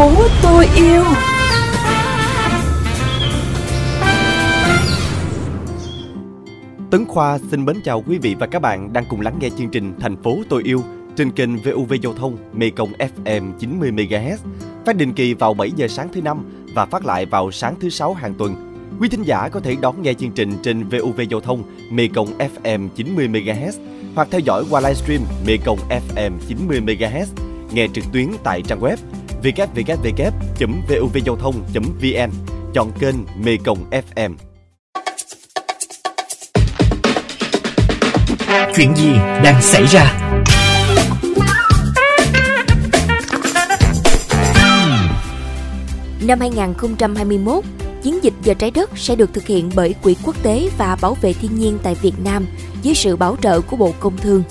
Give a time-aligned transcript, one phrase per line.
[0.00, 1.02] phố tôi yêu
[6.90, 9.68] Tấn Khoa xin mến chào quý vị và các bạn đang cùng lắng nghe chương
[9.68, 10.82] trình Thành phố tôi yêu
[11.16, 12.92] trên kênh VUV Giao thông Mekong
[13.24, 14.36] FM 90 MHz,
[14.86, 16.44] phát định kỳ vào 7 giờ sáng thứ năm
[16.74, 18.54] và phát lại vào sáng thứ sáu hàng tuần.
[19.00, 22.88] Quý thính giả có thể đón nghe chương trình trên VUV Giao thông Mekong FM
[22.88, 23.72] 90 MHz
[24.14, 27.26] hoặc theo dõi qua livestream Mekong FM 90 MHz,
[27.72, 28.96] nghe trực tuyến tại trang web
[29.42, 32.30] www.vuvgiao thông.vn,
[32.74, 34.34] chọn kênh Mekong FM.
[38.76, 39.12] Chuyện gì
[39.44, 40.30] đang xảy ra?
[46.26, 47.64] Năm 2021,
[48.02, 51.16] chiến dịch giờ trái đất sẽ được thực hiện bởi Quỹ Quốc tế và Bảo
[51.20, 52.46] vệ Thiên nhiên tại Việt Nam
[52.82, 54.42] dưới sự bảo trợ của Bộ Công Thương.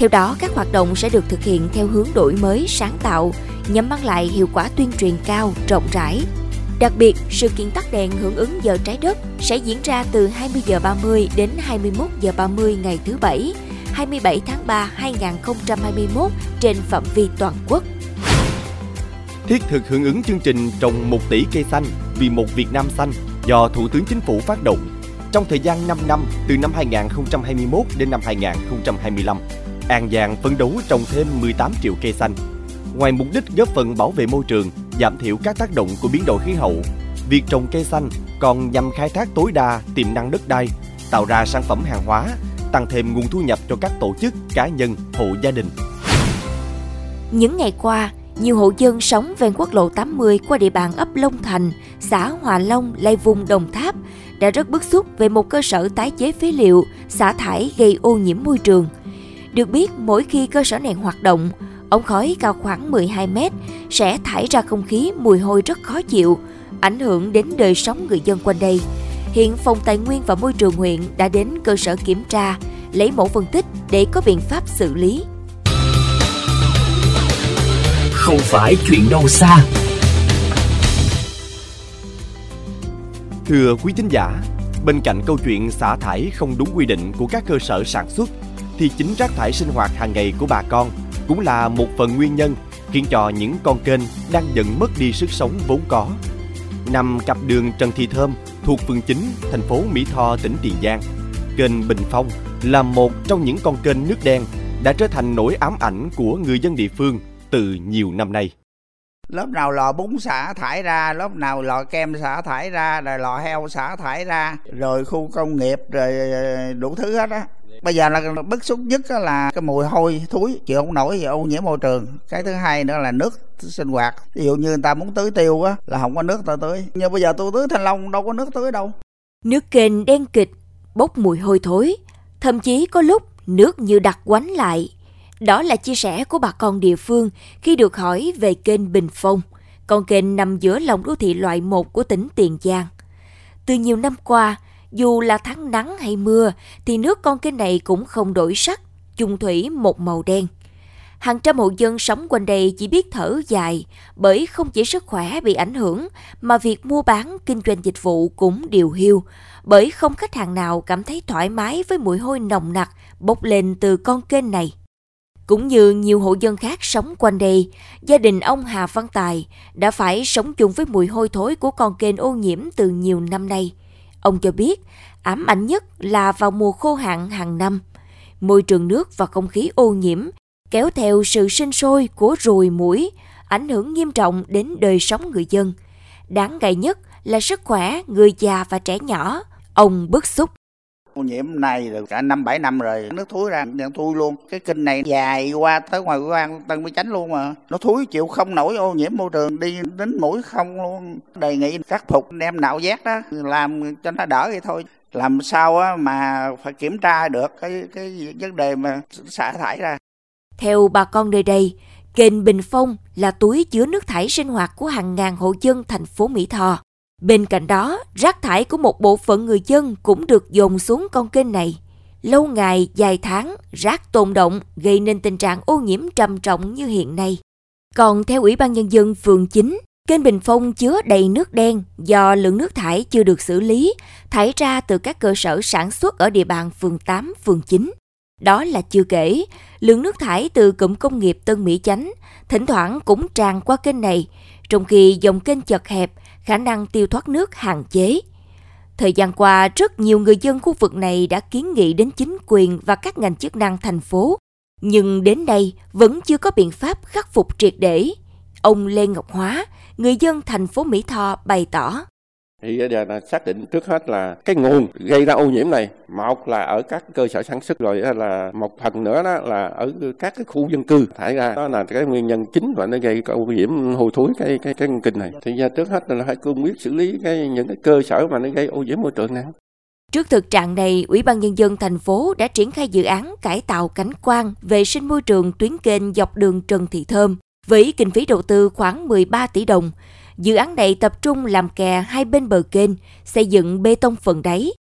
[0.00, 3.32] Theo đó, các hoạt động sẽ được thực hiện theo hướng đổi mới, sáng tạo,
[3.68, 6.22] nhằm mang lại hiệu quả tuyên truyền cao, rộng rãi.
[6.78, 10.26] Đặc biệt, sự kiện tắt đèn hưởng ứng giờ trái đất sẽ diễn ra từ
[10.26, 13.54] 20 giờ 30 đến 21 giờ 30 ngày thứ Bảy,
[13.92, 17.82] 27 tháng 3 2021 trên phạm vi toàn quốc.
[19.46, 21.84] Thiết thực hưởng ứng chương trình trồng 1 tỷ cây xanh
[22.18, 23.12] vì một Việt Nam xanh
[23.46, 25.00] do Thủ tướng Chính phủ phát động
[25.32, 29.38] trong thời gian 5 năm từ năm 2021 đến năm 2025.
[29.90, 32.34] An Giang phấn đấu trồng thêm 18 triệu cây xanh.
[32.96, 36.08] Ngoài mục đích góp phần bảo vệ môi trường, giảm thiểu các tác động của
[36.12, 36.74] biến đổi khí hậu,
[37.30, 38.08] việc trồng cây xanh
[38.40, 40.68] còn nhằm khai thác tối đa tiềm năng đất đai,
[41.10, 42.26] tạo ra sản phẩm hàng hóa,
[42.72, 45.66] tăng thêm nguồn thu nhập cho các tổ chức, cá nhân, hộ gia đình.
[47.30, 51.08] Những ngày qua, nhiều hộ dân sống ven quốc lộ 80 qua địa bàn ấp
[51.14, 53.94] Long Thành, xã Hòa Long, Lai Vung, Đồng Tháp
[54.40, 57.98] đã rất bức xúc về một cơ sở tái chế phế liệu, xả thải gây
[58.02, 58.86] ô nhiễm môi trường.
[59.52, 61.50] Được biết, mỗi khi cơ sở này hoạt động,
[61.90, 63.52] ống khói cao khoảng 12 mét
[63.90, 66.38] sẽ thải ra không khí mùi hôi rất khó chịu,
[66.80, 68.80] ảnh hưởng đến đời sống người dân quanh đây.
[69.32, 72.58] Hiện Phòng Tài nguyên và Môi trường huyện đã đến cơ sở kiểm tra,
[72.92, 75.22] lấy mẫu phân tích để có biện pháp xử lý.
[78.12, 79.64] Không phải chuyện đâu xa.
[83.44, 84.42] Thưa quý thính giả,
[84.84, 88.10] bên cạnh câu chuyện xả thải không đúng quy định của các cơ sở sản
[88.10, 88.28] xuất,
[88.78, 90.90] thì chính rác thải sinh hoạt hàng ngày của bà con
[91.28, 92.54] cũng là một phần nguyên nhân
[92.90, 94.00] khiến cho những con kênh
[94.32, 96.08] đang dần mất đi sức sống vốn có.
[96.92, 99.18] Nằm cặp đường Trần Thị Thơm thuộc phường 9,
[99.50, 101.00] thành phố Mỹ Tho, tỉnh Tiền Giang,
[101.56, 102.28] kênh Bình Phong
[102.62, 104.42] là một trong những con kênh nước đen
[104.82, 107.20] đã trở thành nỗi ám ảnh của người dân địa phương
[107.50, 108.50] từ nhiều năm nay
[109.32, 113.18] lớp nào lò bún xả thải ra, lớp nào lò kem xả thải ra, rồi
[113.18, 117.46] lò heo xả thải ra, rồi khu công nghiệp, rồi ờ, đủ thứ hết á.
[117.82, 121.24] Bây giờ là bức xúc nhất là cái mùi hôi thúi chịu không nổi về
[121.24, 122.06] ô nhiễm môi trường.
[122.28, 124.14] Cái thứ hai nữa là nước sinh hoạt.
[124.34, 126.84] Ví dụ như người ta muốn tưới tiêu á, là không có nước ta tưới.
[126.94, 128.92] Nhưng bây giờ tôi tưới thanh long, đâu có nước tưới đâu.
[129.44, 130.50] Nước kênh đen kịch,
[130.94, 131.96] bốc mùi hôi thối.
[132.40, 134.88] Thậm chí có lúc nước như đặc quánh lại
[135.40, 137.30] đó là chia sẻ của bà con địa phương
[137.62, 139.40] khi được hỏi về kênh Bình Phong,
[139.86, 142.86] con kênh nằm giữa lòng đô thị loại 1 của tỉnh Tiền Giang.
[143.66, 144.56] Từ nhiều năm qua,
[144.92, 146.52] dù là tháng nắng hay mưa
[146.86, 148.80] thì nước con kênh này cũng không đổi sắc,
[149.16, 150.46] chung thủy một màu đen.
[151.18, 153.84] Hàng trăm hộ dân sống quanh đây chỉ biết thở dài
[154.16, 156.08] bởi không chỉ sức khỏe bị ảnh hưởng
[156.40, 159.24] mà việc mua bán kinh doanh dịch vụ cũng điều hiu
[159.64, 162.90] bởi không khách hàng nào cảm thấy thoải mái với mùi hôi nồng nặc
[163.20, 164.72] bốc lên từ con kênh này.
[165.50, 167.70] Cũng như nhiều hộ dân khác sống quanh đây,
[168.02, 171.70] gia đình ông Hà Văn Tài đã phải sống chung với mùi hôi thối của
[171.70, 173.72] con kênh ô nhiễm từ nhiều năm nay.
[174.20, 174.80] Ông cho biết,
[175.22, 177.80] ám ảnh nhất là vào mùa khô hạn hàng năm.
[178.40, 180.28] Môi trường nước và không khí ô nhiễm
[180.70, 183.10] kéo theo sự sinh sôi của ruồi mũi,
[183.48, 185.72] ảnh hưởng nghiêm trọng đến đời sống người dân.
[186.28, 189.42] Đáng ngại nhất là sức khỏe người già và trẻ nhỏ.
[189.74, 190.50] Ông bức xúc
[191.20, 194.36] ô nhiễm này rồi cả năm, bảy năm rồi, nước thúi ra đang thui luôn.
[194.50, 197.54] Cái kinh này dài qua tới ngoài quan tân mới tránh luôn mà.
[197.70, 201.18] Nó thúi chịu không nổi ô nhiễm môi trường, đi đến mũi không luôn.
[201.34, 204.84] Đề nghị khắc phục, đem nạo vét đó, làm cho nó đỡ vậy thôi.
[205.12, 209.76] Làm sao á mà phải kiểm tra được cái cái vấn đề mà xả thải
[209.76, 209.98] ra.
[210.58, 211.76] Theo bà con nơi đây,
[212.14, 215.84] kênh Bình Phong là túi chứa nước thải sinh hoạt của hàng ngàn hộ dân
[215.88, 216.82] thành phố Mỹ Tho.
[217.20, 221.06] Bên cạnh đó, rác thải của một bộ phận người dân cũng được dồn xuống
[221.12, 221.78] con kênh này.
[222.22, 226.74] Lâu ngày, dài tháng, rác tồn động gây nên tình trạng ô nhiễm trầm trọng
[226.74, 227.38] như hiện nay.
[227.96, 229.78] Còn theo Ủy ban Nhân dân phường 9,
[230.08, 233.94] kênh Bình Phong chứa đầy nước đen do lượng nước thải chưa được xử lý,
[234.30, 237.92] thải ra từ các cơ sở sản xuất ở địa bàn phường 8, phường 9.
[238.40, 239.44] Đó là chưa kể,
[239.80, 242.12] lượng nước thải từ cụm công nghiệp Tân Mỹ Chánh
[242.48, 244.28] thỉnh thoảng cũng tràn qua kênh này,
[244.68, 248.20] trong khi dòng kênh chật hẹp, khả năng tiêu thoát nước hạn chế.
[248.96, 252.36] Thời gian qua, rất nhiều người dân khu vực này đã kiến nghị đến chính
[252.46, 254.38] quyền và các ngành chức năng thành phố,
[254.80, 258.10] nhưng đến nay vẫn chưa có biện pháp khắc phục triệt để.
[258.62, 259.66] Ông Lê Ngọc Hóa,
[259.96, 262.04] người dân thành phố Mỹ Tho bày tỏ
[262.62, 265.70] thì bây giờ là xác định trước hết là cái nguồn gây ra ô nhiễm
[265.70, 269.40] này một là ở các cơ sở sản xuất rồi là một phần nữa đó
[269.40, 271.06] là ở các cái khu dân cư.
[271.16, 274.28] Thải ra đó là cái nguyên nhân chính và nó gây ô nhiễm hôi thối
[274.38, 275.32] cái cái cái kinh này.
[275.42, 278.26] Thì giờ trước hết là phải cương quyết xử lý cái những cái cơ sở
[278.30, 279.44] mà nó gây ô nhiễm môi trường này.
[280.12, 283.34] Trước thực trạng này, Ủy ban Nhân dân thành phố đã triển khai dự án
[283.42, 287.36] cải tạo cảnh quan, vệ sinh môi trường tuyến kênh dọc đường Trần Thị Thơm
[287.66, 289.90] với kinh phí đầu tư khoảng 13 tỷ đồng.
[290.40, 292.90] Dự án này tập trung làm kè hai bên bờ kênh,
[293.24, 294.72] xây dựng bê tông phần đáy.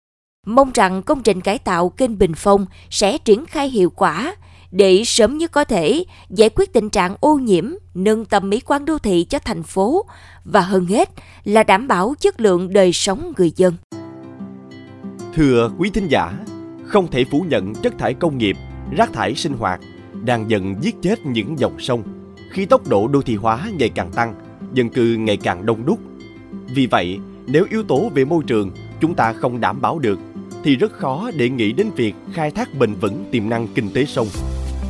[0.46, 4.34] Mong rằng công trình cải tạo kênh Bình Phong sẽ triển khai hiệu quả
[4.70, 7.64] để sớm nhất có thể giải quyết tình trạng ô nhiễm,
[7.94, 10.04] nâng tầm mỹ quan đô thị cho thành phố
[10.44, 11.10] và hơn hết
[11.44, 13.74] là đảm bảo chất lượng đời sống người dân.
[15.34, 16.32] Thưa quý thính giả,
[16.86, 18.56] không thể phủ nhận chất thải công nghiệp,
[18.96, 19.80] rác thải sinh hoạt
[20.24, 22.02] đang dần giết chết những dòng sông
[22.50, 24.34] khi tốc độ đô thị hóa ngày càng tăng,
[24.72, 25.98] dân cư ngày càng đông đúc.
[26.74, 28.70] Vì vậy, nếu yếu tố về môi trường
[29.00, 30.18] chúng ta không đảm bảo được
[30.64, 34.04] thì rất khó để nghĩ đến việc khai thác bền vững tiềm năng kinh tế
[34.04, 34.26] sông.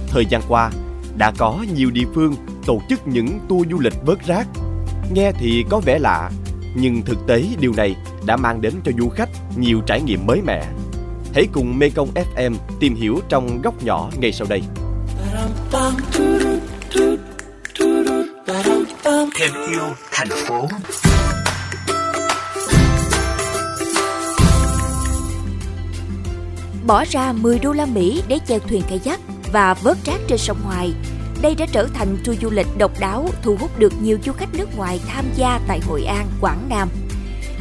[0.08, 0.70] Thời gian qua,
[1.18, 2.34] đã có nhiều địa phương
[2.66, 4.46] tổ chức những tour du lịch vớt rác.
[5.14, 6.30] Nghe thì có vẻ lạ,
[6.76, 7.96] nhưng thực tế điều này
[8.26, 10.64] đã mang đến cho du khách nhiều trải nghiệm mới mẻ.
[11.34, 14.62] Hãy cùng Mekong FM tìm hiểu trong góc nhỏ ngay sau đây.
[19.40, 19.82] Thêm yêu
[20.12, 20.68] thành phố
[26.86, 29.20] Bỏ ra 10 đô la Mỹ để chèo thuyền kayak
[29.52, 30.92] và vớt rác trên sông Hoài.
[31.42, 34.54] Đây đã trở thành tour du lịch độc đáo thu hút được nhiều du khách
[34.54, 36.88] nước ngoài tham gia tại Hội An, Quảng Nam.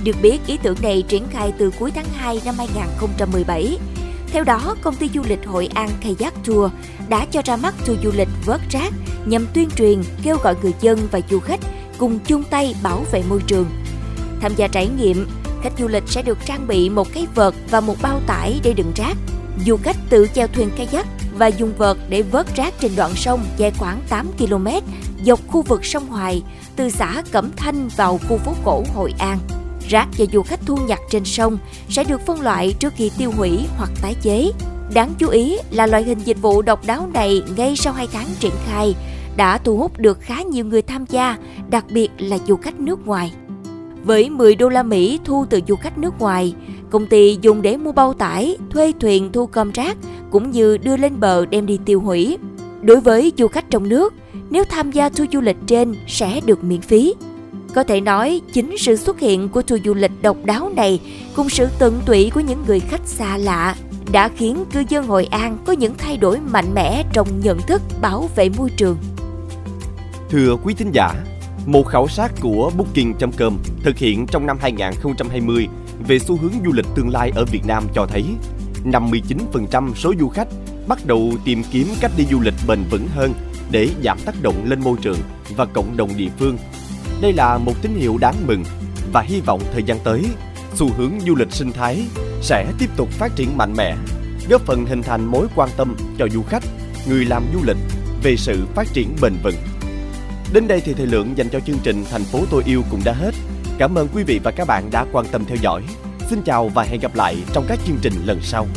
[0.03, 3.77] Được biết, ý tưởng này triển khai từ cuối tháng 2 năm 2017.
[4.27, 6.71] Theo đó, công ty du lịch Hội An Kayak Tour
[7.09, 8.93] đã cho ra mắt tour du lịch vớt rác
[9.25, 11.59] nhằm tuyên truyền, kêu gọi người dân và du khách
[11.97, 13.65] cùng chung tay bảo vệ môi trường.
[14.41, 15.27] Tham gia trải nghiệm,
[15.63, 18.73] khách du lịch sẽ được trang bị một cái vợt và một bao tải để
[18.73, 19.17] đựng rác.
[19.65, 21.07] Du khách tự chèo thuyền kayak
[21.37, 24.67] và dùng vợt để vớt rác trên đoạn sông dài khoảng 8 km
[25.23, 26.43] dọc khu vực sông Hoài
[26.75, 29.39] từ xã Cẩm Thanh vào khu phố cổ Hội An.
[29.89, 31.57] Rác do du khách thu nhặt trên sông
[31.89, 34.51] sẽ được phân loại trước khi tiêu hủy hoặc tái chế.
[34.93, 38.27] Đáng chú ý là loại hình dịch vụ độc đáo này ngay sau 2 tháng
[38.39, 38.95] triển khai
[39.37, 41.37] đã thu hút được khá nhiều người tham gia,
[41.69, 43.33] đặc biệt là du khách nước ngoài.
[44.03, 46.53] Với 10 đô la Mỹ thu từ du khách nước ngoài,
[46.89, 49.97] công ty dùng để mua bao tải, thuê thuyền thu gom rác
[50.31, 52.37] cũng như đưa lên bờ đem đi tiêu hủy.
[52.81, 54.13] Đối với du khách trong nước,
[54.49, 57.13] nếu tham gia tour du lịch trên sẽ được miễn phí.
[57.75, 60.99] Có thể nói, chính sự xuất hiện của tour du lịch độc đáo này
[61.35, 63.75] cùng sự tận tụy của những người khách xa lạ
[64.11, 67.81] đã khiến cư dân Hội An có những thay đổi mạnh mẽ trong nhận thức
[68.01, 68.97] bảo vệ môi trường.
[70.29, 71.13] Thưa quý thính giả,
[71.65, 75.67] một khảo sát của Booking.com thực hiện trong năm 2020
[76.07, 78.25] về xu hướng du lịch tương lai ở Việt Nam cho thấy
[78.85, 80.47] 59% số du khách
[80.87, 83.33] bắt đầu tìm kiếm cách đi du lịch bền vững hơn
[83.71, 85.17] để giảm tác động lên môi trường
[85.55, 86.57] và cộng đồng địa phương.
[87.21, 88.63] Đây là một tín hiệu đáng mừng
[89.13, 90.25] và hy vọng thời gian tới,
[90.73, 92.03] xu hướng du lịch sinh thái
[92.41, 93.95] sẽ tiếp tục phát triển mạnh mẽ,
[94.49, 96.63] góp phần hình thành mối quan tâm cho du khách,
[97.07, 97.77] người làm du lịch
[98.23, 99.55] về sự phát triển bền vững.
[100.53, 103.13] Đến đây thì thời lượng dành cho chương trình Thành phố tôi yêu cũng đã
[103.13, 103.31] hết.
[103.77, 105.83] Cảm ơn quý vị và các bạn đã quan tâm theo dõi.
[106.29, 108.67] Xin chào và hẹn gặp lại trong các chương trình lần sau.